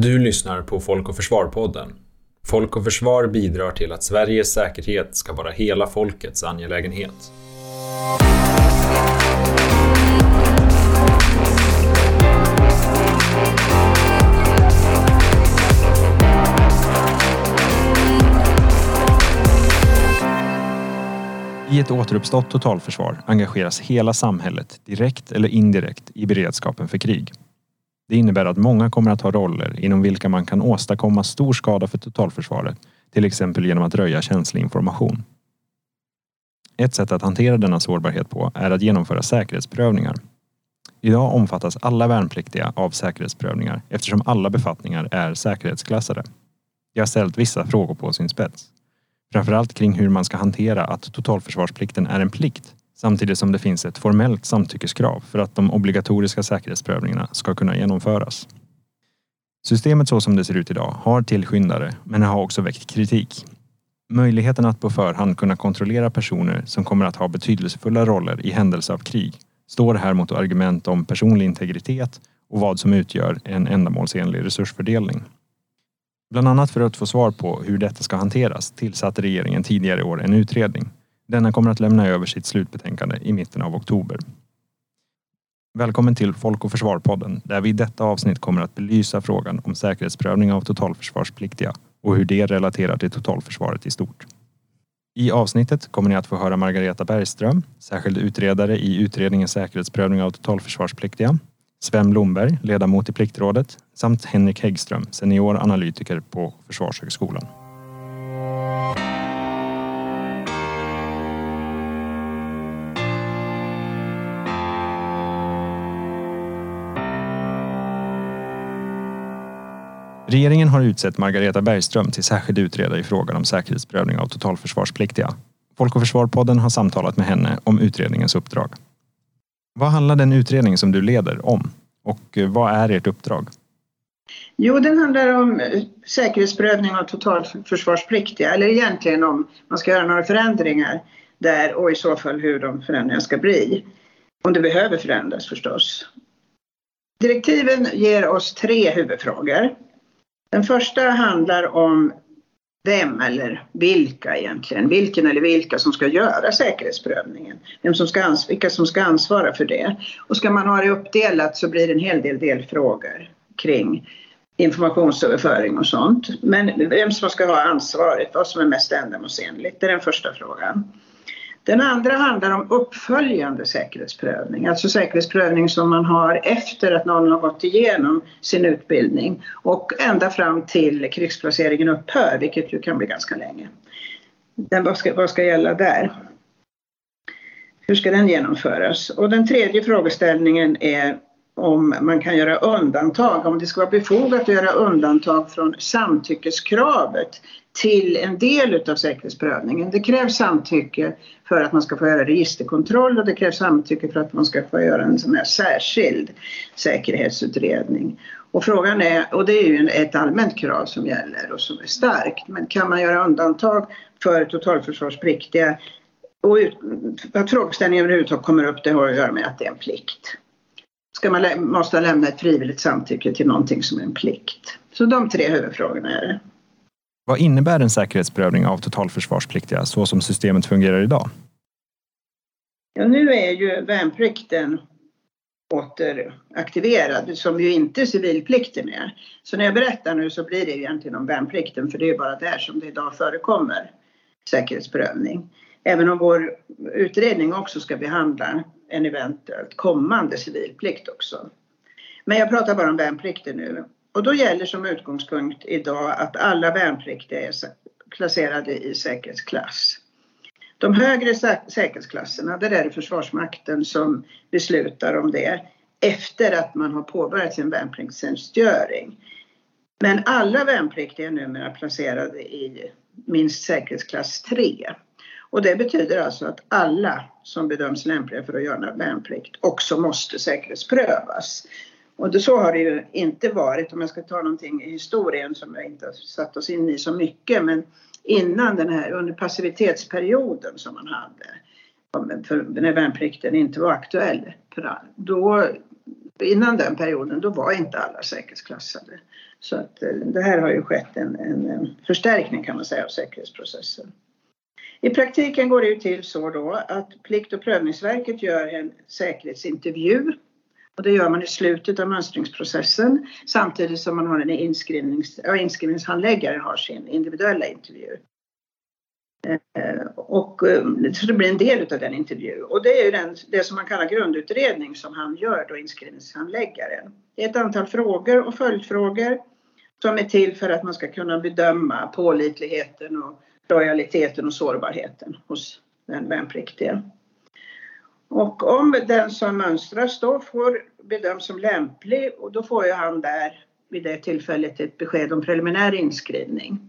[0.00, 1.92] Du lyssnar på Folk och Försvar-podden.
[2.46, 7.32] Folk och Försvar bidrar till att Sveriges säkerhet ska vara hela folkets angelägenhet.
[21.70, 27.32] I ett återuppstått totalförsvar engageras hela samhället direkt eller indirekt i beredskapen för krig.
[28.08, 31.86] Det innebär att många kommer att ha roller inom vilka man kan åstadkomma stor skada
[31.86, 32.78] för totalförsvaret,
[33.10, 35.24] till exempel genom att röja känslig information.
[36.76, 40.14] Ett sätt att hantera denna sårbarhet på är att genomföra säkerhetsprövningar.
[41.00, 46.24] Idag omfattas alla värnpliktiga av säkerhetsprövningar eftersom alla befattningar är säkerhetsklassade.
[46.92, 48.64] Jag har ställt vissa frågor på sin spets.
[49.32, 52.74] Framförallt kring hur man ska hantera att totalförsvarsplikten är en plikt
[53.04, 58.48] samtidigt som det finns ett formellt samtyckeskrav för att de obligatoriska säkerhetsprövningarna ska kunna genomföras.
[59.66, 63.44] Systemet så som det ser ut idag har tillskyndare men har också väckt kritik.
[64.12, 68.92] Möjligheten att på förhand kunna kontrollera personer som kommer att ha betydelsefulla roller i händelse
[68.92, 69.34] av krig
[69.68, 75.22] står här mot argument om personlig integritet och vad som utgör en ändamålsenlig resursfördelning.
[76.30, 80.04] Bland annat för att få svar på hur detta ska hanteras tillsatte regeringen tidigare i
[80.04, 80.90] år en utredning.
[81.26, 84.18] Denna kommer att lämna över sitt slutbetänkande i mitten av oktober.
[85.78, 89.74] Välkommen till Folk och Försvar-podden där vi i detta avsnitt kommer att belysa frågan om
[89.74, 94.26] säkerhetsprövning av totalförsvarspliktiga och hur det relaterar till totalförsvaret i stort.
[95.14, 100.30] I avsnittet kommer ni att få höra Margareta Bergström, särskild utredare i utredningen säkerhetsprövning av
[100.30, 101.38] totalförsvarspliktiga,
[101.82, 107.46] Sven Blomberg, ledamot i Pliktrådet samt Henrik Häggström, senior analytiker på Försvarshögskolan.
[120.34, 125.34] Regeringen har utsett Margareta Bergström till särskild utredare i frågan om säkerhetsprövning av totalförsvarspliktiga.
[125.78, 128.72] Folk och Försvar-podden har samtalat med henne om utredningens uppdrag.
[129.74, 131.70] Vad handlar den utredning som du leder om?
[132.04, 133.48] Och eh, vad är ert uppdrag?
[134.56, 140.24] Jo, den handlar om eh, säkerhetsprövning av totalförsvarspliktiga eller egentligen om man ska göra några
[140.24, 141.02] förändringar
[141.38, 143.84] där och i så fall hur de förändringarna ska bli.
[144.44, 146.08] Om det behöver förändras förstås.
[147.20, 149.84] Direktiven ger oss tre huvudfrågor.
[150.54, 152.12] Den första handlar om
[152.84, 157.58] vem eller vilka egentligen, vilken eller vilka som ska göra säkerhetsprövningen.
[157.82, 159.96] Vem som ska vilka som ska ansvara för det.
[160.28, 164.10] Och ska man ha det uppdelat så blir det en hel del delfrågor kring
[164.56, 166.42] informationsöverföring och sånt.
[166.42, 170.32] Men vem som ska ha ansvaret, vad som är mest ändamålsenligt, det är den första
[170.34, 170.92] frågan.
[171.64, 177.40] Den andra handlar om uppföljande säkerhetsprövning, alltså säkerhetsprövning som man har efter att någon har
[177.40, 183.36] gått igenom sin utbildning och ända fram till krigsplaceringen upphör, vilket ju kan bli ganska
[183.36, 183.68] länge.
[184.54, 186.12] Den, vad, ska, vad ska gälla där?
[187.86, 189.10] Hur ska den genomföras?
[189.10, 191.18] Och den tredje frågeställningen är
[191.54, 197.40] om man kan göra undantag, om det ska vara befogat att göra undantag från samtyckeskravet
[197.72, 199.90] till en del utav säkerhetsprövningen.
[199.90, 201.12] Det krävs samtycke
[201.48, 204.62] för att man ska få göra registerkontroll och det krävs samtycke för att man ska
[204.70, 206.30] få göra en sån här särskild
[206.74, 208.20] säkerhetsutredning.
[208.50, 211.86] Och frågan är, och det är ju ett allmänt krav som gäller och som är
[211.86, 213.86] starkt, men kan man göra undantag
[214.22, 215.78] för totalförsvarspliktiga?
[216.40, 216.58] Och
[217.32, 220.36] att frågeställningen överhuvudtaget kommer upp det har att göra med att det är en plikt.
[221.16, 224.78] Ska man måste lämna ett frivilligt samtycke till någonting som är en plikt.
[224.92, 226.40] Så de tre huvudfrågorna är det.
[227.24, 231.30] Vad innebär en säkerhetsprövning av totalförsvarspliktiga så som systemet fungerar idag?
[232.94, 234.78] Ja, nu är ju värnplikten
[235.74, 239.16] återaktiverad som ju inte civilplikten är.
[239.42, 242.38] Så när jag berättar nu så blir det egentligen om värnplikten för det är bara
[242.38, 243.90] där som det idag förekommer
[244.50, 245.50] säkerhetsprövning.
[245.84, 246.56] Även om vår
[246.94, 251.50] utredning också ska behandla en eventuellt kommande civilplikt också.
[252.24, 253.84] Men jag pratar bara om värnplikten nu.
[254.12, 257.52] Och då gäller som utgångspunkt idag att alla värnpliktiga är
[258.10, 259.98] placerade i säkerhetsklass.
[260.78, 261.34] De högre
[261.68, 265.60] säkerhetsklasserna, där är det Försvarsmakten som beslutar om det
[266.00, 269.24] efter att man har påbörjat sin värnpliktstjänstgöring.
[270.00, 272.90] Men alla värnpliktiga är numera placerade i
[273.26, 274.94] minst säkerhetsklass 3.
[275.50, 280.38] Och det betyder alltså att alla som bedöms lämpliga för att göra värnplikt också måste
[280.38, 281.66] säkerhetsprövas.
[282.16, 285.54] Och det, så har det ju inte varit, om jag ska ta någonting i historien
[285.54, 287.82] som jag inte har satt oss in i så mycket, men
[288.24, 294.52] innan den här, under passivitetsperioden som man hade, för när värnplikten inte var aktuell,
[295.16, 295.68] då
[296.42, 299.20] innan den perioden då var inte alla säkerhetsklassade.
[299.60, 303.04] Så att eh, det här har ju skett en, en, en förstärkning kan man säga
[303.04, 304.12] av säkerhetsprocessen.
[305.04, 310.32] I praktiken går det ju till så då att Plikt och prövningsverket gör en säkerhetsintervju
[310.96, 315.56] och det gör man i slutet av mönstringsprocessen samtidigt som man har en inskrivnings, ja,
[315.56, 318.16] inskrivningshandläggare har sin individuella intervju.
[319.46, 322.64] Eh, och eh, så det blir en del av den intervjun.
[322.64, 327.12] Och det är ju den, det som man kallar grundutredning som han gör då, inskrivningshandläggaren.
[327.36, 329.38] Det är ett antal frågor och följdfrågor
[330.02, 335.80] som är till för att man ska kunna bedöma pålitligheten och lojaliteten och sårbarheten hos
[336.06, 337.02] den värnpliktiga.
[338.28, 343.20] Och om den som mönstras då får bedöms som lämplig och då får ju han
[343.20, 346.88] där vid det tillfället ett besked om preliminär inskrivning.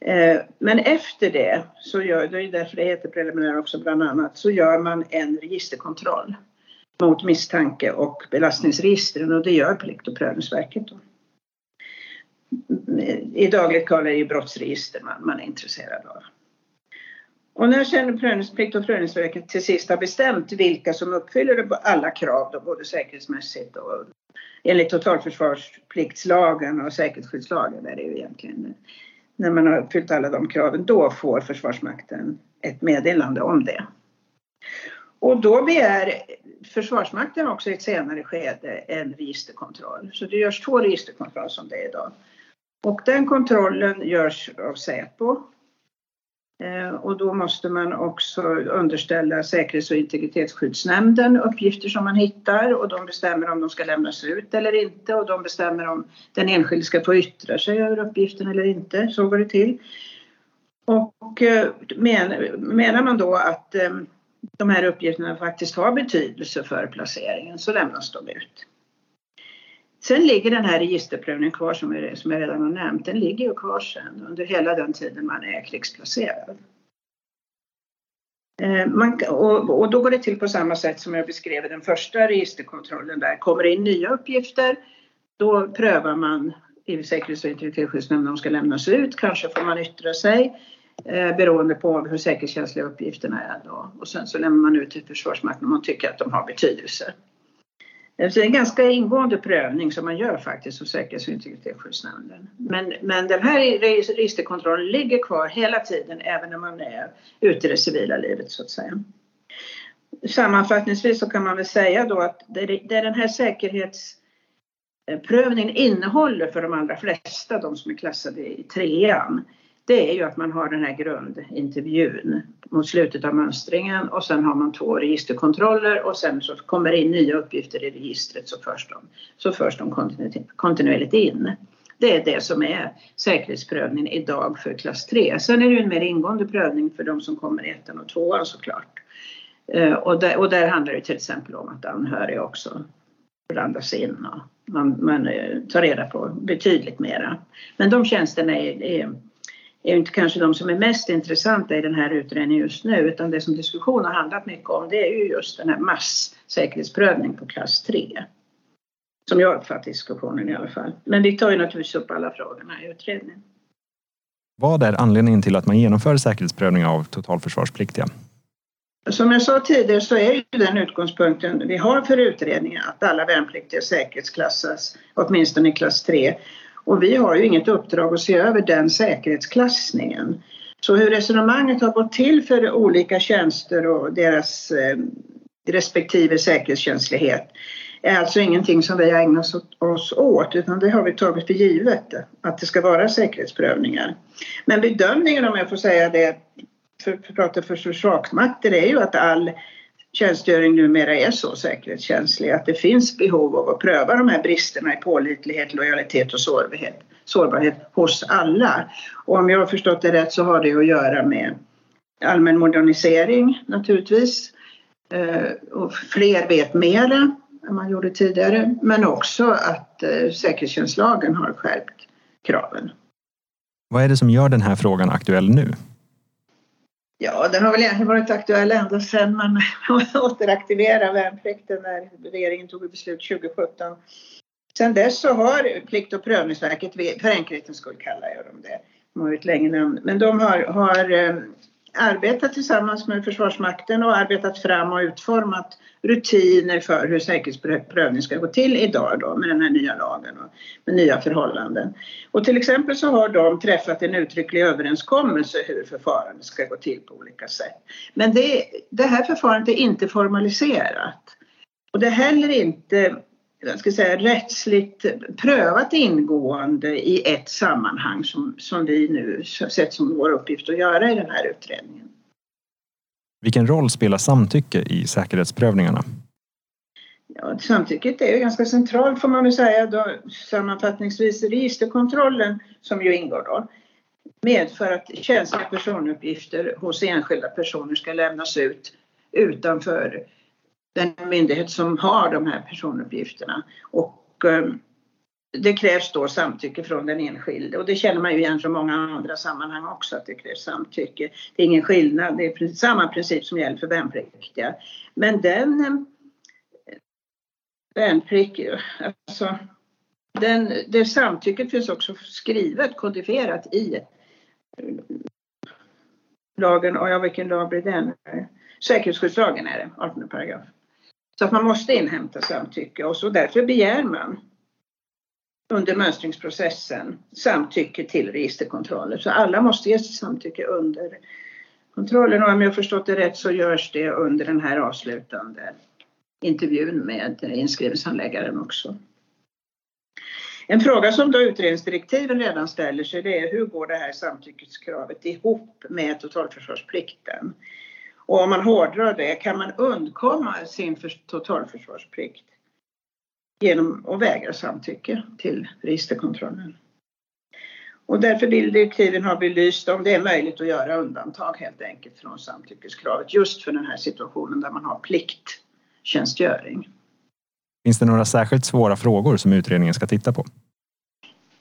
[0.00, 4.36] Eh, men efter det, så gör, det är därför det heter preliminär också bland annat,
[4.38, 6.34] så gör man en registerkontroll
[7.00, 10.88] mot misstanke och belastningsregistren och det gör Plikt och prövningsverket.
[10.88, 10.96] Då.
[13.34, 16.22] I dagligt tal är det ju brottsregister man, man är intresserad av.
[17.52, 22.50] Och när sedan prövningsplikt och prövningsverket till sist har bestämt vilka som uppfyller alla krav,
[22.52, 24.04] då, både säkerhetsmässigt och
[24.64, 28.74] enligt totalförsvarspliktslagen och säkerhetsskyddslagen är det ju egentligen
[29.36, 33.86] när man har uppfyllt alla de kraven, då får Försvarsmakten ett meddelande om det.
[35.18, 36.12] Och då begär
[36.74, 40.10] Försvarsmakten också i ett senare skede en registerkontroll.
[40.12, 42.12] Så det görs två registerkontroller som det är idag.
[42.82, 45.42] Och den kontrollen görs av Säpo
[46.62, 52.88] eh, och då måste man också underställa Säkerhets och integritetsskyddsnämnden uppgifter som man hittar och
[52.88, 56.84] de bestämmer om de ska lämnas ut eller inte och de bestämmer om den enskilde
[56.84, 59.08] ska få yttra sig över uppgiften eller inte.
[59.08, 59.78] Så går det till.
[60.84, 61.68] Och eh,
[62.58, 63.90] menar man då att eh,
[64.58, 68.66] de här uppgifterna faktiskt har betydelse för placeringen så lämnas de ut.
[70.00, 73.04] Sen ligger den här registerprövningen kvar som jag, som jag redan har nämnt.
[73.04, 76.58] Den ligger ju kvar sen under hela den tiden man är krigsplacerad.
[78.62, 81.68] Eh, man, och, och, då går det till på samma sätt som jag beskrev i
[81.68, 83.36] den första registerkontrollen där.
[83.36, 84.76] Kommer in nya uppgifter
[85.36, 86.52] då prövar man
[86.84, 89.16] i Säkerhets och integritetsskyddsnämnden om de ska lämnas ut.
[89.16, 90.60] Kanske får man yttra sig
[91.04, 93.92] eh, beroende på hur säkerhetskänsliga uppgifterna är då.
[94.00, 97.14] Och sen så lämnar man ut till Försvarsmakten om man tycker att de har betydelse.
[98.22, 102.48] Alltså, det är en ganska ingående prövning som man gör faktiskt hos Säkerhets och integritetsskyddsnämnden.
[102.56, 107.70] Men, men den här registerkontrollen ligger kvar hela tiden även när man är ute i
[107.70, 109.02] det civila livet så att säga.
[110.28, 116.62] Sammanfattningsvis så kan man väl säga då att det, det den här säkerhetsprövningen innehåller för
[116.62, 119.44] de allra flesta, de som är klassade i trean,
[119.84, 124.44] det är ju att man har den här grundintervjun mot slutet av mönstringen och sen
[124.44, 128.60] har man två registerkontroller och sen så kommer det in nya uppgifter i registret så
[128.60, 128.98] förs de,
[129.36, 129.90] så förs de
[130.56, 131.50] kontinuerligt in.
[131.98, 135.38] Det är det som är säkerhetsprövningen idag för klass 3.
[135.40, 138.08] Sen är det ju en mer ingående prövning för de som kommer i ettan och
[138.08, 139.00] tvåan såklart.
[139.72, 142.84] Eh, och där, och där handlar det till exempel om att anhöriga också
[143.48, 147.36] blandas in och man, man eh, tar reda på betydligt mera.
[147.76, 149.12] Men de tjänsterna är, är
[149.82, 153.30] är inte kanske de som är mest intressanta i den här utredningen just nu utan
[153.30, 157.46] det som diskussionen har handlat mycket om det är ju just den här masssäkerhetsprövning på
[157.46, 158.24] klass 3.
[159.28, 160.92] Som jag uppfattar diskussionen i alla fall.
[161.04, 163.42] Men vi tar ju naturligtvis upp alla frågorna i utredningen.
[164.56, 168.06] Vad är anledningen till att man genomför säkerhetsprövning av totalförsvarspliktiga?
[169.10, 173.24] Som jag sa tidigare så är ju den utgångspunkten vi har för utredningen att alla
[173.24, 176.34] värnpliktiga säkerhetsklassas åtminstone i klass 3
[176.84, 180.42] och vi har ju inget uppdrag att se över den säkerhetsklassningen.
[180.80, 184.96] Så hur resonemanget har gått till för olika tjänster och deras eh,
[185.68, 187.48] respektive säkerhetskänslighet
[188.02, 189.46] är alltså ingenting som vi har ägnat
[189.78, 194.16] oss åt utan det har vi tagit för givet att det ska vara säkerhetsprövningar.
[194.64, 196.36] Men bedömningen om jag får säga det
[197.04, 199.50] för att prata för Försvarsmakten är ju att all
[200.12, 204.94] tjänstgöring numera är så säkerhetskänslig att det finns behov av att pröva de här bristerna
[204.94, 208.90] i pålitlighet, lojalitet och sårbarhet, sårbarhet hos alla.
[209.26, 211.54] Och om jag har förstått det rätt så har det att göra med
[212.24, 214.52] allmän modernisering naturligtvis.
[215.12, 217.36] Eh, och fler vet mera
[217.68, 222.06] än man gjorde tidigare men också att eh, säkerhetstjänstlagen har skärpt
[222.44, 222.90] kraven.
[223.88, 225.72] Vad är det som gör den här frågan aktuell nu?
[227.22, 229.60] Ja, den har väl egentligen varit aktuell ända sedan man
[230.14, 233.96] återaktiverade värnplikten när regeringen tog beslut 2017.
[234.78, 238.80] Sen dess så har Plikt och prövningsverket, för enkelhetens skull kallar jag dem det,
[239.14, 241.36] de har ett länge namn, men de har, har eh,
[241.94, 248.46] arbetat tillsammans med Försvarsmakten och arbetat fram och utformat rutiner för hur säkerhetsprövning ska gå
[248.46, 250.52] till idag då med den här nya lagen och
[250.84, 251.94] med nya förhållanden.
[252.30, 257.00] Och till exempel så har de träffat en uttrycklig överenskommelse hur förfarandet ska gå till
[257.00, 257.82] på olika sätt.
[258.14, 261.22] Men det, det här förfarandet är inte formaliserat.
[261.92, 263.16] Och det är heller inte
[263.60, 270.16] jag ska säga, rättsligt prövat ingående i ett sammanhang som, som vi nu sett som
[270.18, 272.08] vår uppgift att göra i den här utredningen.
[273.42, 276.04] Vilken roll spelar samtycke i säkerhetsprövningarna?
[277.34, 279.86] Ja, samtycket är ju ganska centralt får man väl säga.
[279.86, 280.06] Då,
[280.50, 283.68] sammanfattningsvis registerkontrollen som ju ingår då
[284.42, 288.92] medför att känsliga personuppgifter hos enskilda personer ska lämnas ut
[289.32, 290.26] utanför
[290.92, 293.62] den myndighet som har de här personuppgifterna.
[293.82, 294.64] Och eh,
[295.52, 298.94] det krävs då samtycke från den enskilde och det känner man ju igen från många
[298.94, 301.30] andra sammanhang också att det krävs samtycke.
[301.56, 304.74] Det är ingen skillnad, det är samma princip som gäller för värnpliktiga.
[305.14, 306.06] Men den
[306.86, 306.96] eh,
[307.94, 308.60] värnplikt,
[309.26, 309.58] alltså
[310.40, 314.00] den, det samtycket finns också skrivet, kodifierat i
[316.56, 318.12] lagen, och ja vilken lag blir den?
[318.84, 320.62] Säkerhetsskyddslagen är det, 18 paragraf.
[321.40, 324.40] Så att man måste inhämta samtycke och så därför begär man
[325.70, 329.18] under mönstringsprocessen samtycke till registerkontroller.
[329.18, 331.18] Så alla måste ge samtycke under
[331.94, 335.74] kontrollen och om jag förstått det rätt så görs det under den här avslutande
[336.40, 338.96] intervjun med inskrivningshandläggaren också.
[340.66, 345.24] En fråga som då utredningsdirektiven redan ställer sig det är hur går det här samtyckeskravet
[345.24, 347.52] ihop med totalförsvarsplikten?
[348.30, 350.96] Och om man hårdrar det kan man undkomma sin
[351.26, 352.44] totalförsvarsplikt
[353.60, 356.76] genom att vägra samtycke till registerkontrollen.
[358.06, 362.18] Och därför vill direktiven ha belyst om det är möjligt att göra undantag helt enkelt
[362.18, 366.88] från samtyckeskravet just för den här situationen där man har plikttjänstgöring.
[367.84, 370.44] Finns det några särskilt svåra frågor som utredningen ska titta på?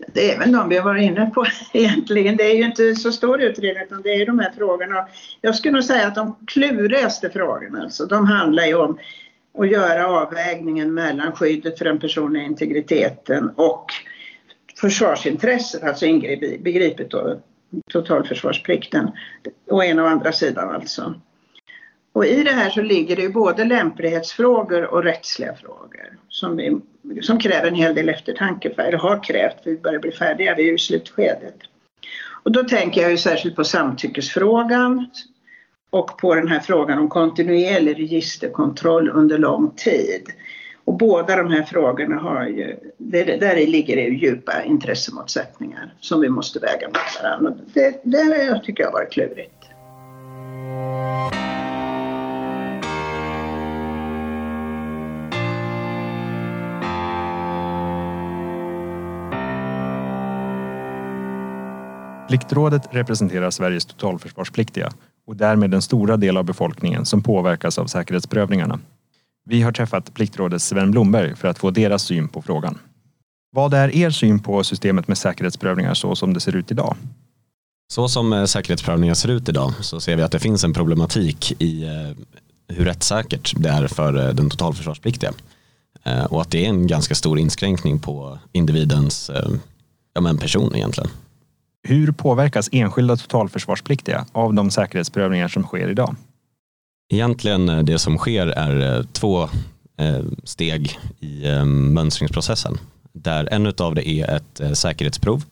[0.08, 2.38] Det är väl de vi har varit inne på egentligen.
[2.38, 5.08] Det är ju inte så stor utredning utan det är de här frågorna.
[5.42, 9.00] Jag skulle nog säga att de klurigaste frågorna alltså, de handlar ju om
[9.58, 13.86] att göra avvägningen mellan skyddet för den personliga integriteten och
[14.80, 17.40] försvarsintresset, alltså inbegripet då
[17.92, 19.12] totalförsvarsplikten
[19.70, 21.16] å ena och andra sidan alltså.
[22.14, 26.80] Och i det här så ligger det ju både lämplighetsfrågor och rättsliga frågor som, vi,
[27.22, 30.56] som kräver en hel del eftertanke, för, eller har krävt, för vi börjar bli färdiga,
[30.56, 31.56] vi är ju i slutskedet.
[32.44, 35.10] Och då tänker jag ju särskilt på samtyckesfrågan
[35.90, 40.28] och på den här frågan om kontinuerlig registerkontroll under lång tid.
[40.84, 46.30] Och båda de här frågorna har ju, där ligger det ju djupa intressemotsättningar som vi
[46.30, 47.54] måste väga mot varandra.
[47.74, 49.59] Det, det tycker jag har varit klurigt.
[62.30, 64.92] Pliktrådet representerar Sveriges totalförsvarspliktiga
[65.28, 68.80] och därmed den stora del av befolkningen som påverkas av säkerhetsprövningarna.
[69.46, 72.78] Vi har träffat Pliktrådets Sven Blomberg för att få deras syn på frågan.
[73.52, 76.96] Vad är er syn på systemet med säkerhetsprövningar så som det ser ut idag?
[77.94, 81.62] Så som eh, säkerhetsprövningar ser ut idag så ser vi att det finns en problematik
[81.62, 82.26] i eh,
[82.76, 85.34] hur rättssäkert det är för eh, den totalförsvarspliktiga.
[86.30, 89.32] Och att det är en ganska stor inskränkning på individens
[90.14, 91.10] ja, men person egentligen.
[91.84, 96.16] Hur påverkas enskilda totalförsvarspliktiga av de säkerhetsprövningar som sker idag?
[97.10, 99.44] Egentligen eh, det som sker är eh, två
[99.98, 102.78] eh, steg i mönstringsprocessen.
[103.14, 105.44] Där en av det är ett säkerhetsprov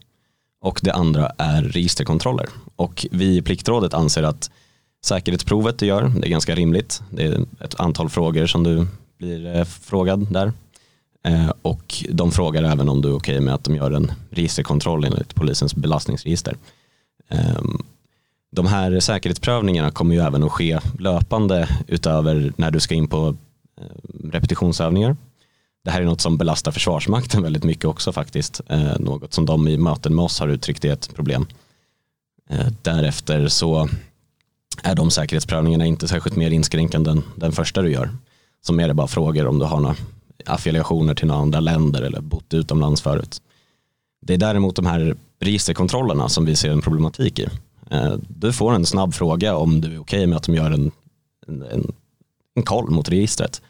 [0.62, 2.46] och det andra är registerkontroller.
[2.75, 4.51] Och vi i Pliktrådet anser att
[5.05, 7.01] säkerhetsprovet du gör, det är ganska rimligt.
[7.10, 10.53] Det är ett antal frågor som du blir frågad där.
[11.27, 14.12] Eh, och de frågar även om du är okej okay med att de gör en
[14.29, 16.57] registerkontroll enligt polisens belastningsregister.
[17.29, 17.81] Ehm,
[18.51, 23.36] de här säkerhetsprövningarna kommer ju även att ske löpande utöver när du ska in på
[23.81, 25.17] ehm, repetitionsövningar.
[25.84, 28.62] Det här är något som belastar Försvarsmakten väldigt mycket också faktiskt.
[28.67, 31.48] Eh, något som de i möten med oss har uttryckt är ett problem.
[32.50, 33.89] Eh, därefter så
[34.84, 38.10] är de säkerhetsprövningarna inte särskilt mer inskränkande än den första du gör.
[38.62, 39.96] Som är det bara frågor om du har några
[40.46, 43.41] affiliationer till några andra länder eller bott utomlands förut.
[44.22, 47.48] Det är däremot de här registerkontrollerna som vi ser en problematik i.
[47.91, 50.72] Eh, du får en snabb fråga om du är okej okay med att de gör
[50.72, 50.91] en,
[51.48, 51.94] en,
[52.56, 53.62] en koll mot registret.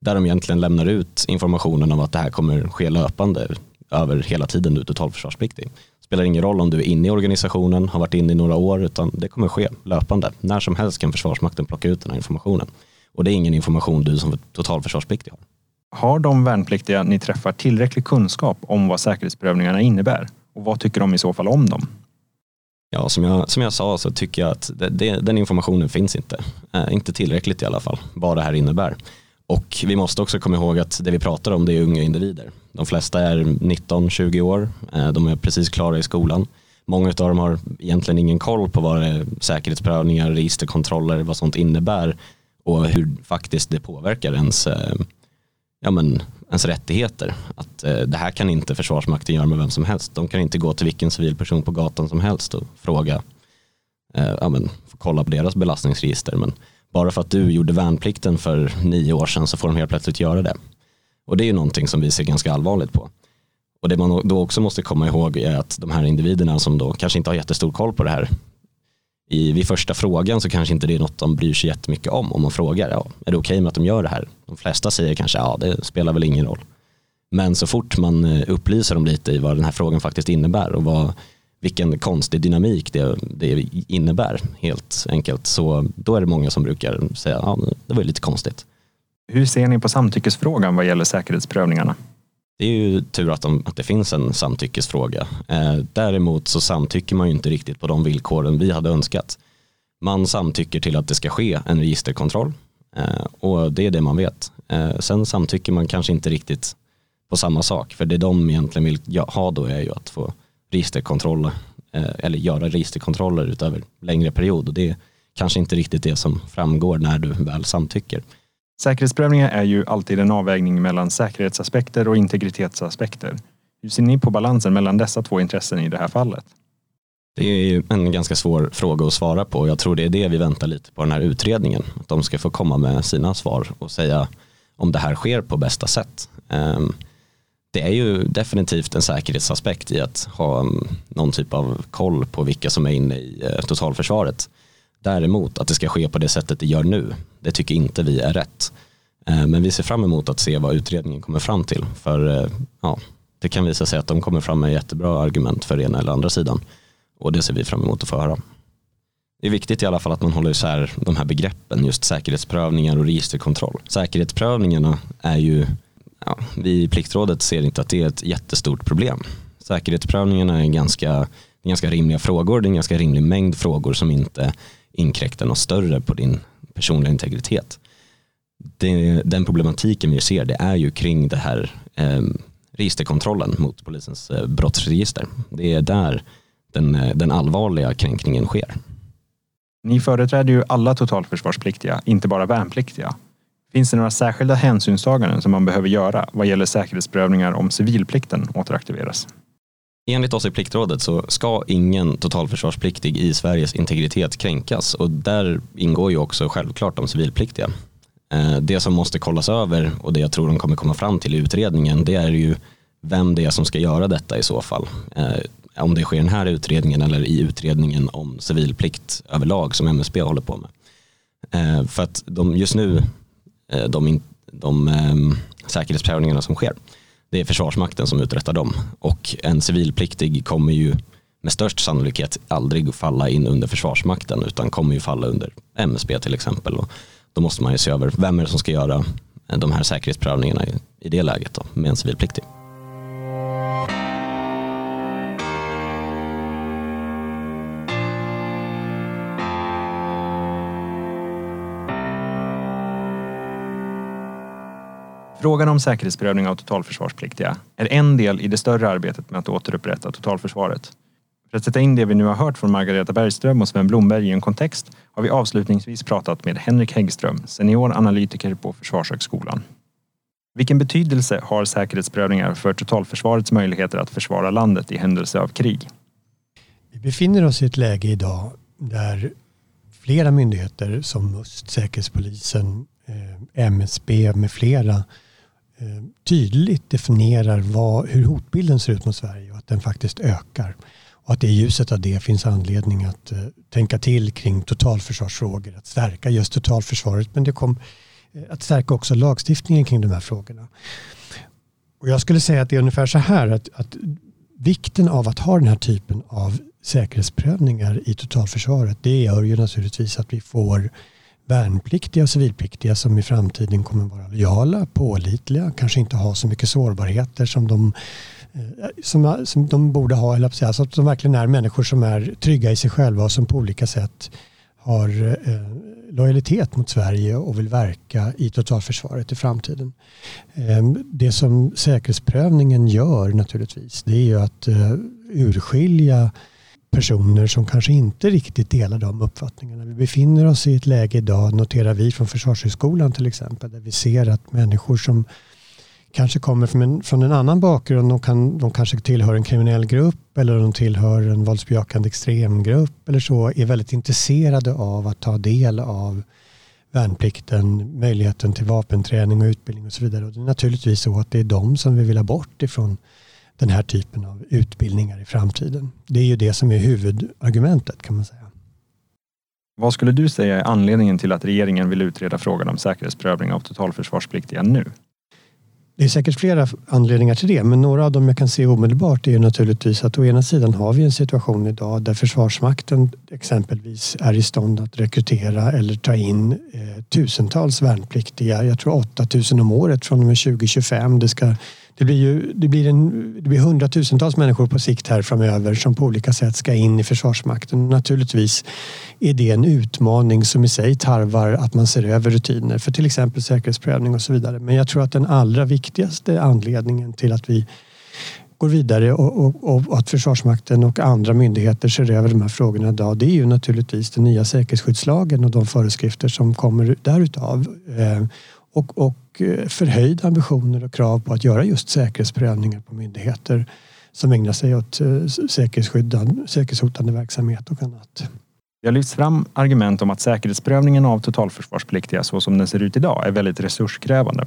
[0.00, 3.48] Där de egentligen lämnar ut informationen om att det här kommer ske löpande
[3.90, 5.64] över hela tiden du är totalförsvarspliktig.
[5.64, 8.56] Det spelar ingen roll om du är inne i organisationen, har varit inne i några
[8.56, 10.32] år, utan det kommer ske löpande.
[10.40, 12.66] När som helst kan Försvarsmakten plocka ut den här informationen.
[13.14, 15.38] Och det är ingen information du som totalförsvarspliktig har.
[15.96, 20.26] Har de värnpliktiga ni träffar tillräcklig kunskap om vad säkerhetsprövningarna innebär?
[20.54, 21.86] Och vad tycker de i så fall om dem?
[22.90, 26.16] Ja, som jag, som jag sa så tycker jag att det, det, den informationen finns
[26.16, 26.44] inte.
[26.72, 28.96] Eh, inte tillräckligt i alla fall, vad det här innebär.
[29.46, 32.50] Och vi måste också komma ihåg att det vi pratar om det är unga individer.
[32.72, 36.46] De flesta är 19-20 år, eh, de är precis klara i skolan.
[36.86, 41.56] Många av dem har egentligen ingen koll på vad det är, säkerhetsprövningar, registerkontroller, vad sånt
[41.56, 42.16] innebär
[42.64, 44.94] och hur faktiskt det påverkar ens, eh,
[45.82, 47.34] ja men, ens rättigheter.
[47.54, 50.14] Att eh, det här kan inte Försvarsmakten göra med vem som helst.
[50.14, 53.22] De kan inte gå till vilken civil person på gatan som helst och fråga,
[54.14, 56.36] eh, ja men, kolla på deras belastningsregister.
[56.36, 56.52] Men
[56.92, 60.20] bara för att du gjorde värnplikten för nio år sedan så får de helt plötsligt
[60.20, 60.54] göra det.
[61.26, 63.08] Och det är ju någonting som vi ser ganska allvarligt på.
[63.82, 66.92] Och det man då också måste komma ihåg är att de här individerna som då
[66.92, 68.28] kanske inte har jättestor koll på det här
[69.30, 72.32] i, vid första frågan så kanske inte det är något de bryr sig jättemycket om.
[72.32, 74.28] Om man frågar, ja, är det okej okay med att de gör det här?
[74.46, 76.60] De flesta säger kanske, ja det spelar väl ingen roll.
[77.30, 80.72] Men så fort man eh, upplyser dem lite i vad den här frågan faktiskt innebär
[80.72, 81.12] och vad,
[81.60, 87.14] vilken konstig dynamik det, det innebär helt enkelt så då är det många som brukar
[87.14, 88.66] säga, ja det var lite konstigt.
[89.28, 91.94] Hur ser ni på samtyckesfrågan vad gäller säkerhetsprövningarna?
[92.58, 95.26] Det är ju tur att, de, att det finns en samtyckesfråga.
[95.48, 99.38] Eh, däremot så samtycker man ju inte riktigt på de villkoren vi hade önskat.
[100.00, 102.52] Man samtycker till att det ska ske en registerkontroll
[102.96, 104.52] eh, och det är det man vet.
[104.68, 106.76] Eh, sen samtycker man kanske inte riktigt
[107.30, 110.32] på samma sak för det de egentligen vill ha då är ju att få
[110.72, 111.44] registerkontroll
[111.92, 114.96] eh, eller göra registerkontroller utöver längre period och det är
[115.34, 118.22] kanske inte riktigt det som framgår när du väl samtycker.
[118.80, 123.36] Säkerhetsprövningar är ju alltid en avvägning mellan säkerhetsaspekter och integritetsaspekter.
[123.82, 126.44] Hur ser ni på balansen mellan dessa två intressen i det här fallet?
[127.36, 129.68] Det är en ganska svår fråga att svara på.
[129.68, 131.82] Jag tror det är det vi väntar lite på den här utredningen.
[132.00, 134.28] Att de ska få komma med sina svar och säga
[134.76, 136.28] om det här sker på bästa sätt.
[136.48, 136.92] Ehm,
[137.70, 142.42] det är ju definitivt en säkerhetsaspekt i att ha ehm, någon typ av koll på
[142.42, 144.50] vilka som är inne i eh, totalförsvaret.
[145.02, 148.20] Däremot att det ska ske på det sättet det gör nu, det tycker inte vi
[148.20, 148.72] är rätt.
[149.26, 151.84] Eh, men vi ser fram emot att se vad utredningen kommer fram till.
[151.94, 152.50] För eh,
[152.82, 152.98] ja,
[153.38, 156.30] det kan visa sig att de kommer fram med jättebra argument för ena eller andra
[156.30, 156.60] sidan.
[157.18, 158.36] Och det ser vi fram emot att få höra.
[159.40, 162.98] Det är viktigt i alla fall att man håller isär de här begreppen, just säkerhetsprövningar
[162.98, 163.80] och registerkontroll.
[163.88, 165.66] Säkerhetsprövningarna är ju,
[166.26, 169.22] ja, vi i Pliktrådet ser inte att det är ett jättestort problem.
[169.58, 171.26] Säkerhetsprövningarna är ganska,
[171.64, 174.52] ganska rimliga frågor, det är en ganska rimlig mängd frågor som inte
[174.92, 176.40] inkräkta något större på din
[176.74, 177.78] personliga integritet.
[178.78, 182.20] Det, den problematiken vi ser det är ju kring det här eh,
[182.72, 185.26] registerkontrollen mot polisens eh, brottsregister.
[185.50, 186.22] Det är där
[186.72, 188.74] den, eh, den allvarliga kränkningen sker.
[189.84, 193.14] Ni företräder ju alla totalförsvarspliktiga, inte bara värnpliktiga.
[193.72, 199.28] Finns det några särskilda hänsynstaganden som man behöver göra vad gäller säkerhetsprövningar om civilplikten återaktiveras?
[200.06, 206.10] Enligt oss i Pliktrådet så ska ingen totalförsvarspliktig i Sveriges integritet kränkas och där ingår
[206.10, 207.70] ju också självklart de civilpliktiga.
[208.32, 211.34] Eh, det som måste kollas över och det jag tror de kommer komma fram till
[211.34, 212.56] i utredningen det är ju
[213.02, 214.88] vem det är som ska göra detta i så fall.
[215.16, 215.36] Eh,
[215.76, 220.20] om det sker i den här utredningen eller i utredningen om civilplikt överlag som MSB
[220.20, 220.70] håller på med.
[221.50, 223.02] Eh, för att de, just nu,
[223.88, 225.36] de, de ehm,
[225.66, 226.72] säkerhetsprövningarna som sker
[227.32, 228.74] det är Försvarsmakten som uträttar dem.
[228.98, 230.94] Och en civilpliktig kommer ju
[231.42, 236.34] med störst sannolikhet aldrig falla in under Försvarsmakten utan kommer ju falla under MSB till
[236.34, 236.74] exempel.
[236.76, 236.90] Och
[237.32, 239.04] då måste man ju se över vem är det som ska göra
[239.46, 240.64] de här säkerhetsprövningarna
[241.00, 242.44] i, det läget då, med en civilpliktig.
[255.42, 260.12] Frågan om säkerhetsprövning av totalförsvarspliktiga är en del i det större arbetet med att återupprätta
[260.12, 260.92] totalförsvaret.
[261.50, 264.28] För att sätta in det vi nu har hört från Margareta Bergström och Sven Blomberg
[264.28, 269.62] i en kontext har vi avslutningsvis pratat med Henrik Häggström, senior analytiker på Försvarshögskolan.
[270.54, 275.88] Vilken betydelse har säkerhetsprövningar för totalförsvarets möjligheter att försvara landet i händelse av krig?
[276.92, 279.32] Vi befinner oss i ett läge idag där
[280.00, 285.02] flera myndigheter som MUST, Säkerhetspolisen, eh, MSB med flera Eh,
[285.82, 290.76] Eh, tydligt definierar vad, hur hotbilden ser ut mot Sverige och att den faktiskt ökar.
[291.12, 293.38] Och att det i ljuset av det finns anledning att eh,
[293.70, 297.78] tänka till kring totalförsvarsfrågor, att stärka just totalförsvaret men det kom
[298.32, 300.68] eh, att stärka också lagstiftningen kring de här frågorna.
[302.00, 303.96] Och jag skulle säga att det är ungefär så här att, att
[304.58, 310.18] vikten av att ha den här typen av säkerhetsprövningar i totalförsvaret det gör ju naturligtvis
[310.18, 310.90] att vi får
[311.52, 316.68] värnpliktiga och civilpliktiga som i framtiden kommer vara lojala, pålitliga, kanske inte ha så mycket
[316.68, 317.92] sårbarheter som de,
[318.52, 320.36] eh, som, som de borde ha.
[320.36, 323.46] Eller alltså att de verkligen är människor som är trygga i sig själva och som
[323.46, 324.30] på olika sätt
[324.78, 325.08] har
[325.48, 325.76] eh,
[326.10, 329.92] lojalitet mot Sverige och vill verka i totalförsvaret i framtiden.
[330.54, 334.92] Eh, det som säkerhetsprövningen gör naturligtvis det är ju att eh,
[335.30, 336.30] urskilja
[336.92, 339.84] personer som kanske inte riktigt delar de uppfattningarna.
[339.84, 343.92] Vi befinner oss i ett läge idag, noterar vi från Försvarshögskolan till exempel, där vi
[343.92, 345.24] ser att människor som
[346.12, 349.86] kanske kommer från en, från en annan bakgrund, de, kan, de kanske tillhör en kriminell
[349.86, 355.38] grupp eller de tillhör en våldsbejakande extremgrupp eller så, är väldigt intresserade av att ta
[355.38, 356.22] del av
[356.90, 360.24] värnplikten, möjligheten till vapenträning och utbildning och så vidare.
[360.24, 362.96] Och det är naturligtvis så att det är de som vi vill ha bort ifrån
[363.56, 365.92] den här typen av utbildningar i framtiden.
[366.06, 368.38] Det är ju det som är huvudargumentet kan man säga.
[369.76, 373.60] Vad skulle du säga är anledningen till att regeringen vill utreda frågan om säkerhetsprövning av
[373.60, 374.84] totalförsvarspliktiga nu?
[375.96, 379.26] Det är säkert flera anledningar till det, men några av dem jag kan se omedelbart
[379.26, 384.32] är naturligtvis att å ena sidan har vi en situation idag där Försvarsmakten exempelvis är
[384.32, 388.64] i stånd att rekrytera eller ta in eh, tusentals värnpliktiga.
[388.64, 391.18] Jag tror 8000 om året från och med 2025.
[391.18, 391.54] Det ska
[391.98, 395.94] det blir, ju, det, blir en, det blir hundratusentals människor på sikt här framöver som
[395.94, 397.88] på olika sätt ska in i Försvarsmakten.
[397.88, 398.64] Naturligtvis
[399.20, 403.06] är det en utmaning som i sig tarvar att man ser över rutiner för till
[403.06, 404.58] exempel säkerhetsprövning och så vidare.
[404.58, 407.66] Men jag tror att den allra viktigaste anledningen till att vi
[408.58, 412.88] går vidare och, och, och, att Försvarsmakten och andra myndigheter ser över de här frågorna
[412.88, 417.66] idag det är ju naturligtvis den nya säkerhetsskyddslagen och de föreskrifter som kommer därutav.
[417.98, 418.26] Eh,
[418.74, 423.66] och, och, och eh, förhöjda ambitioner och krav på att göra just säkerhetsprövningar på myndigheter
[424.12, 425.26] som ägnar sig åt eh,
[426.46, 428.30] säkerhetshotande verksamhet och annat.
[428.82, 432.96] Det har lyfts fram argument om att säkerhetsprövningen av totalförsvarspliktiga så som den ser ut
[432.96, 434.46] idag är väldigt resurskrävande.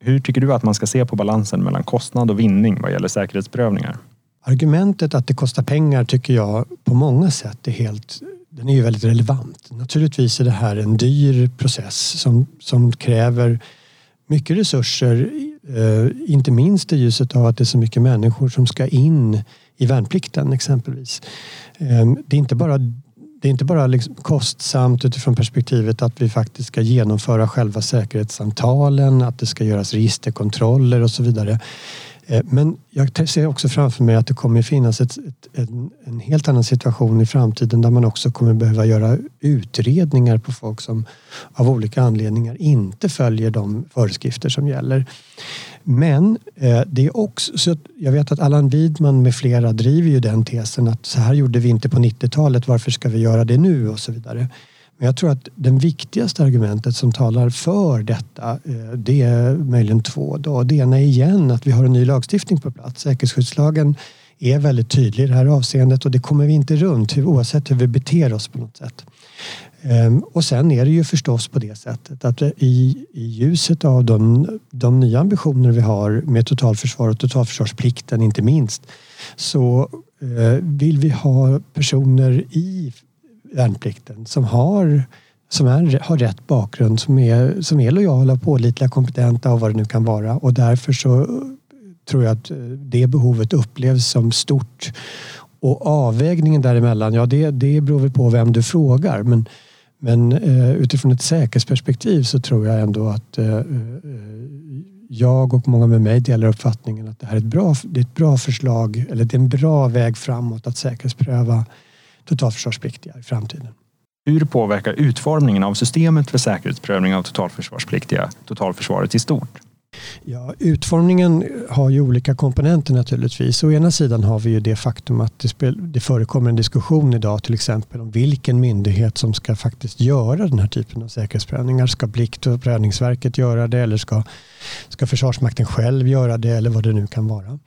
[0.00, 3.08] Hur tycker du att man ska se på balansen mellan kostnad och vinning vad gäller
[3.08, 3.96] säkerhetsprövningar?
[4.44, 8.82] Argumentet att det kostar pengar tycker jag på många sätt är helt den är ju
[8.82, 9.68] väldigt relevant.
[9.70, 13.60] Naturligtvis är det här en dyr process som, som kräver
[14.28, 15.30] mycket resurser,
[15.68, 19.42] eh, inte minst i ljuset av att det är så mycket människor som ska in
[19.76, 21.22] i värnplikten exempelvis.
[21.78, 22.78] Ehm, det är inte bara,
[23.42, 29.22] det är inte bara liksom kostsamt utifrån perspektivet att vi faktiskt ska genomföra själva säkerhetssamtalen,
[29.22, 31.60] att det ska göras registerkontroller och så vidare.
[32.30, 36.20] Eh, men jag ser också framför mig att det kommer finnas ett, ett, en, en,
[36.20, 41.04] helt annan situation i framtiden där man också kommer behöva göra utredningar på folk som
[41.52, 45.06] av olika anledningar inte följer de föreskrifter som gäller.
[45.82, 50.20] Men eh, det är också så jag vet att Allan Widman med flera driver ju
[50.20, 53.58] den tesen att så här gjorde vi inte på 90-talet, varför ska vi göra det
[53.58, 54.48] nu och så vidare.
[54.98, 60.02] Men jag tror att det viktigaste argumentet som talar för detta eh, det är möjligen
[60.02, 60.36] två.
[60.36, 60.62] Då.
[60.62, 63.02] Det ena är igen att vi har en ny lagstiftning på plats.
[63.02, 63.94] Säkerhetsskyddslagen
[64.38, 67.76] är väldigt tydlig i det här avseendet och det kommer vi inte runt oavsett hur
[67.76, 69.04] vi beter oss på något sätt.
[69.82, 74.04] Ehm, och sen är det ju förstås på det sättet att i, i ljuset av
[74.04, 78.82] de, de nya ambitioner vi har med totalförsvar och totalförsvarsplikten inte minst
[79.36, 79.88] så
[80.22, 82.92] eh, vill vi ha personer i
[83.52, 85.04] värnplikten som har
[85.48, 89.76] som är, har rätt bakgrund, som är, som är lojala, pålitliga, kompetenta och vad det
[89.76, 90.36] nu kan vara.
[90.36, 91.26] Och därför så eh,
[92.10, 94.92] tror jag att eh, det behovet upplevs som stort.
[95.60, 99.22] Och avvägningen däremellan, ja det, det beror väl på vem du frågar.
[99.22, 99.48] Men,
[99.98, 103.62] men eh, utifrån ett säkerhetsperspektiv så tror jag ändå att eh, eh
[105.10, 108.04] jag och många med mig delar uppfattningen att det här är ett bra, det är
[108.04, 111.64] ett bra förslag, eller det är en bra väg framåt att säkerhetspröva
[112.28, 113.68] totalförsvarspliktiga i framtiden.
[114.26, 119.58] Hur påverkar utformningen av systemet för säkerhetsprövning av totalförsvarspliktiga totalförsvaret i stort?
[120.24, 123.64] Ja, utformningen har ju olika komponenter naturligtvis.
[123.64, 127.42] Å ena sidan har vi ju det faktum att det, det förekommer en diskussion idag
[127.42, 131.86] till exempel om vilken myndighet som ska faktiskt göra den här typen av säkerhetsprövningar.
[131.86, 134.22] Ska Plikt och prövningsverket göra det eller ska,
[134.88, 137.58] ska Försvarsmakten själv göra det eller vad det nu kan vara.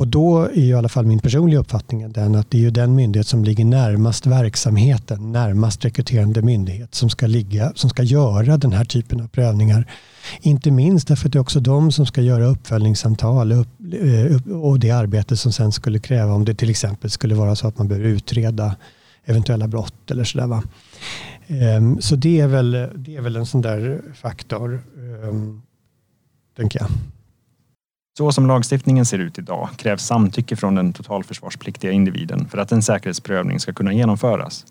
[0.00, 2.94] Och då är i alla fall min personliga uppfattning den att det är ju den
[2.94, 8.72] myndighet som ligger närmast verksamheten, närmast rekryterande myndighet som ska, ligga, som ska göra den
[8.72, 9.92] här typen av prövningar.
[10.40, 14.80] Inte minst därför att det är också de som ska göra uppföljningssamtal upp, eh, och
[14.80, 17.88] det arbete som sen skulle kräva om det till exempel skulle vara så att man
[17.88, 18.76] behöver utreda
[19.24, 20.62] eventuella brott eller sådär.
[21.46, 25.62] Ehm, så det är, väl, det är väl en sån där faktor, ehm,
[26.56, 26.88] tänker jag.
[28.20, 32.82] Så som lagstiftningen ser ut idag krävs samtycke från den totalförsvarspliktiga individen för att en
[32.82, 34.66] säkerhetsprövning ska kunna genomföras.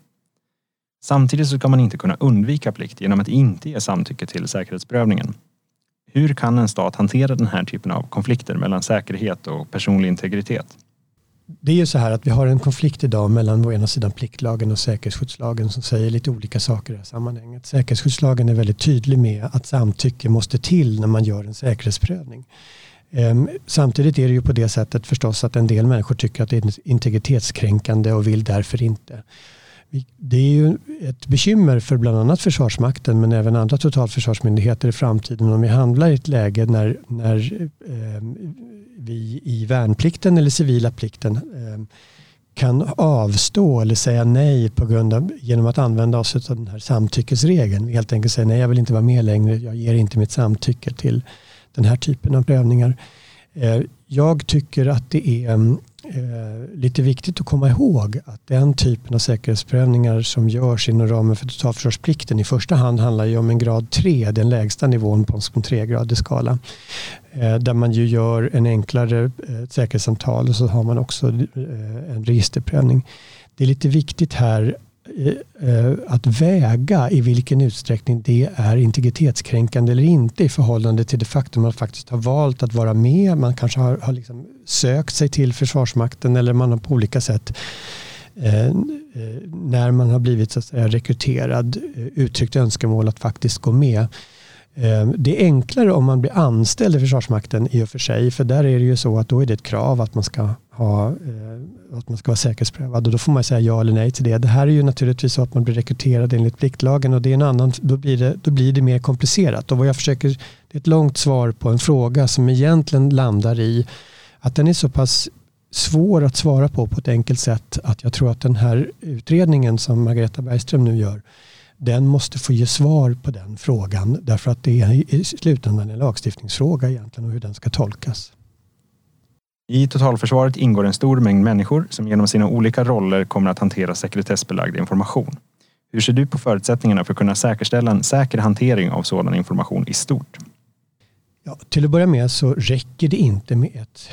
[1.04, 5.34] Samtidigt så ska man inte kunna undvika plikt genom att inte ge samtycke till säkerhetsprövningen.
[6.12, 10.78] Hur kan en stat hantera den här typen av konflikter mellan säkerhet och personlig integritet?
[11.46, 14.12] Det är ju så här att vi har en konflikt idag mellan å ena sidan
[14.12, 17.66] pliktlagen och säkerhetsskyddslagen som säger lite olika saker i det här sammanhanget.
[17.66, 22.46] Säkerhetsskyddslagen är väldigt tydlig med att samtycke måste till när man gör en säkerhetsprövning.
[23.12, 26.50] Ehm, samtidigt är det ju på det sättet förstås att en del människor tycker att
[26.50, 29.24] det är integritetskränkande och vill därför inte.
[30.18, 35.54] Det är ju ett bekymmer för bland annat Försvarsmakten men även andra totalförsvarsmyndigheter i framtiden
[35.54, 38.24] om vi handlar i ett läge när, när eh,
[38.98, 41.98] vi i värnplikten eller civila plikten eh,
[42.54, 46.80] kan avstå eller säga nej på grund av, genom att använda oss av den här
[46.80, 47.86] samtyckesregeln.
[47.86, 50.32] Vi helt enkelt säger nej, jag vill inte vara med längre, jag ger inte mitt
[50.32, 51.24] samtycke till
[51.76, 52.98] den här typen av prövningar.
[53.54, 59.16] Eh, jag tycker att det är eh, lite viktigt att komma ihåg att den typen
[59.16, 63.58] av säkerhetsprövningar som görs inom ramen för totalförsvarsplikten i första hand handlar ju om en
[63.58, 66.60] grad 3, den lägsta nivån på en tregradig skala.
[67.32, 69.32] Eh, där man ju gör en enklare
[69.70, 73.06] säkerhetssamtal och så har man också en registerprövning.
[73.56, 74.78] Det är lite viktigt här
[75.62, 81.26] Eh, att väga i vilken utsträckning det är integritetskränkande eller inte i förhållande till det
[81.26, 83.38] faktum att man faktiskt har valt att vara med.
[83.38, 87.58] Man kanske har, har liksom sökt sig till Försvarsmakten eller man har på olika sätt
[88.36, 88.74] eh,
[89.54, 94.08] när man har blivit så att säga, rekryterad eh, uttryckt önskemål att faktiskt gå med.
[94.76, 98.44] Eh, det är enklare om man blir anställd i Försvarsmakten i och för sig, för
[98.44, 101.08] där är det ju så att då är det ett krav att man ska, ha,
[101.08, 104.24] eh, att man ska vara säkerhetsprövad och då får man säga ja eller nej till
[104.24, 104.38] det.
[104.38, 107.34] Det här är ju naturligtvis så att man blir rekryterad enligt pliktlagen och det är
[107.34, 109.72] en annan, då blir det, då blir det mer komplicerat.
[109.72, 110.30] Och vad jag försöker,
[110.72, 113.88] det är ett långt svar på en fråga som egentligen landar i
[114.40, 115.30] att den är så pass
[115.72, 119.78] svår att svara på på ett enkelt sätt att jag tror att den här utredningen
[119.78, 121.22] som Margareta Bergström nu gör
[121.82, 126.00] den måste få ge svar på den frågan därför att det är i slutändan en
[126.00, 128.34] lagstiftningsfråga egentligen och hur den ska tolkas.
[129.68, 133.96] I totalförsvaret ingår en stor mängd människor som genom sina olika roller kommer att hantera
[133.96, 135.36] sekretessbelagd information.
[135.92, 139.88] Hur ser du på förutsättningarna för att kunna säkerställa en säker hantering av sådan information
[139.88, 140.38] i stort?
[141.44, 144.10] Ja, till att börja med så räcker det inte med ett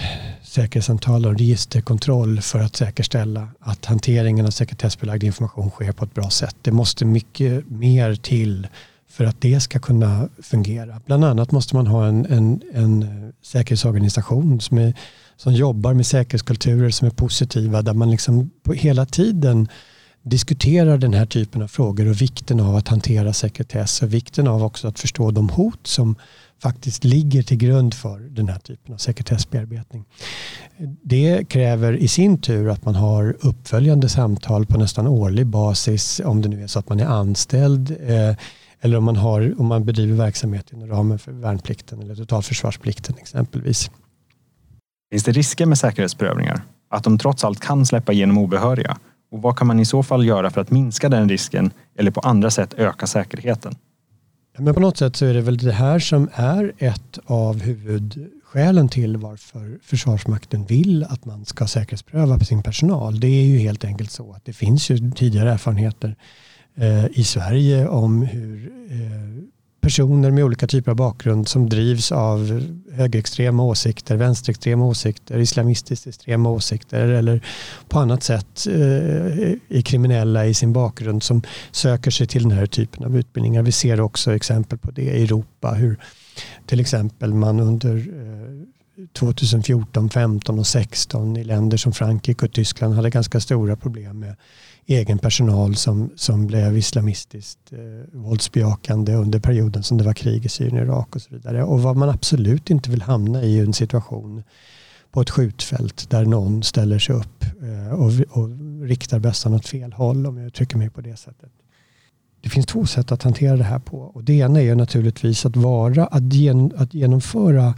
[0.56, 6.30] säkerhetssamtal och registerkontroll för att säkerställa att hanteringen av sekretessbelagd information sker på ett bra
[6.30, 6.56] sätt.
[6.62, 8.68] Det måste mycket mer till
[9.08, 11.00] för att det ska kunna fungera.
[11.06, 14.94] Bland annat måste man ha en, en, en säkerhetsorganisation som, är,
[15.36, 19.68] som jobbar med säkerhetskulturer som är positiva där man liksom på hela tiden
[20.26, 24.64] diskuterar den här typen av frågor och vikten av att hantera sekretess och vikten av
[24.64, 26.16] också att förstå de hot som
[26.62, 30.04] faktiskt ligger till grund för den här typen av sekretessbearbetning.
[31.02, 36.42] Det kräver i sin tur att man har uppföljande samtal på nästan årlig basis om
[36.42, 38.36] det nu är så att man är anställd eh,
[38.80, 43.90] eller om man, har, om man bedriver verksamhet inom ramen för värnplikten eller totalförsvarsplikten exempelvis.
[45.10, 46.62] Finns det risker med säkerhetsprövningar?
[46.90, 48.98] Att de trots allt kan släppa igenom obehöriga?
[49.30, 52.20] Och vad kan man i så fall göra för att minska den risken eller på
[52.20, 53.74] andra sätt öka säkerheten?
[54.58, 58.88] Men på något sätt så är det väl det här som är ett av huvudskälen
[58.88, 63.20] till varför Försvarsmakten vill att man ska säkerhetspröva sin personal.
[63.20, 66.16] Det är ju helt enkelt så att det finns ju tidigare erfarenheter
[66.74, 69.55] eh, i Sverige om hur eh,
[69.86, 76.50] personer med olika typer av bakgrund som drivs av högerextrema åsikter, vänsterextrema åsikter, islamistiskt extrema
[76.50, 77.40] åsikter eller
[77.88, 78.74] på annat sätt eh,
[79.68, 83.62] är kriminella i sin bakgrund som söker sig till den här typen av utbildningar.
[83.62, 85.96] Vi ser också exempel på det i Europa, hur
[86.66, 88.75] till exempel man under eh,
[89.12, 94.36] 2014, 15 och 16 i länder som Frankrike och Tyskland hade ganska stora problem med
[94.86, 97.78] egen personal som, som blev islamistiskt eh,
[98.20, 101.64] våldsbejakande under perioden som det var krig i Syrien och Irak och så vidare.
[101.64, 104.42] Och vad man absolut inte vill hamna i är en situation
[105.10, 108.48] på ett skjutfält där någon ställer sig upp eh, och, och
[108.82, 111.50] riktar bössan åt fel håll om jag uttrycker mig på det sättet.
[112.40, 115.56] Det finns två sätt att hantera det här på och det ena är naturligtvis att
[115.56, 117.74] vara att, gen, att genomföra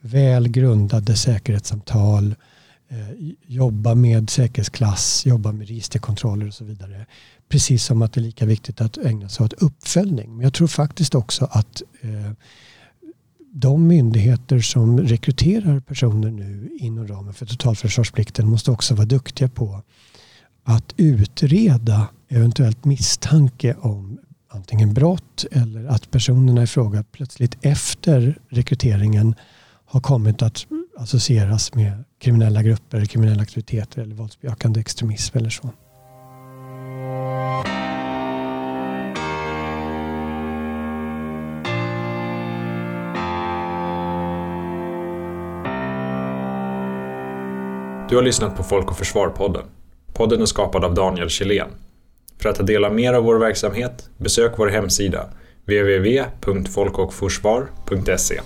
[0.00, 2.34] väl grundade säkerhetssamtal
[2.90, 7.06] Eh, jobba med säkerhetsklass, jobba med registerkontroller och så vidare.
[7.48, 10.36] Precis som att det är lika viktigt att ägna sig åt uppföljning.
[10.36, 12.32] Men jag tror faktiskt också att eh,
[13.52, 19.82] de myndigheter som rekryterar personer nu inom ramen för totalförsvarsplikten måste också vara duktiga på
[20.64, 29.34] att utreda eventuellt misstanke om antingen brott eller att personerna i fråga plötsligt efter rekryteringen
[29.88, 35.70] har kommit att associeras med kriminella grupper, kriminella aktiviteter eller våldsbejakande extremism eller så.
[48.08, 49.64] Du har lyssnat på Folk och Försvar-podden.
[50.12, 51.68] Podden är skapad av Daniel Kjellén.
[52.38, 55.28] För att ta del av mer av vår verksamhet, besök vår hemsida
[55.64, 58.40] www.folkochforsvar.se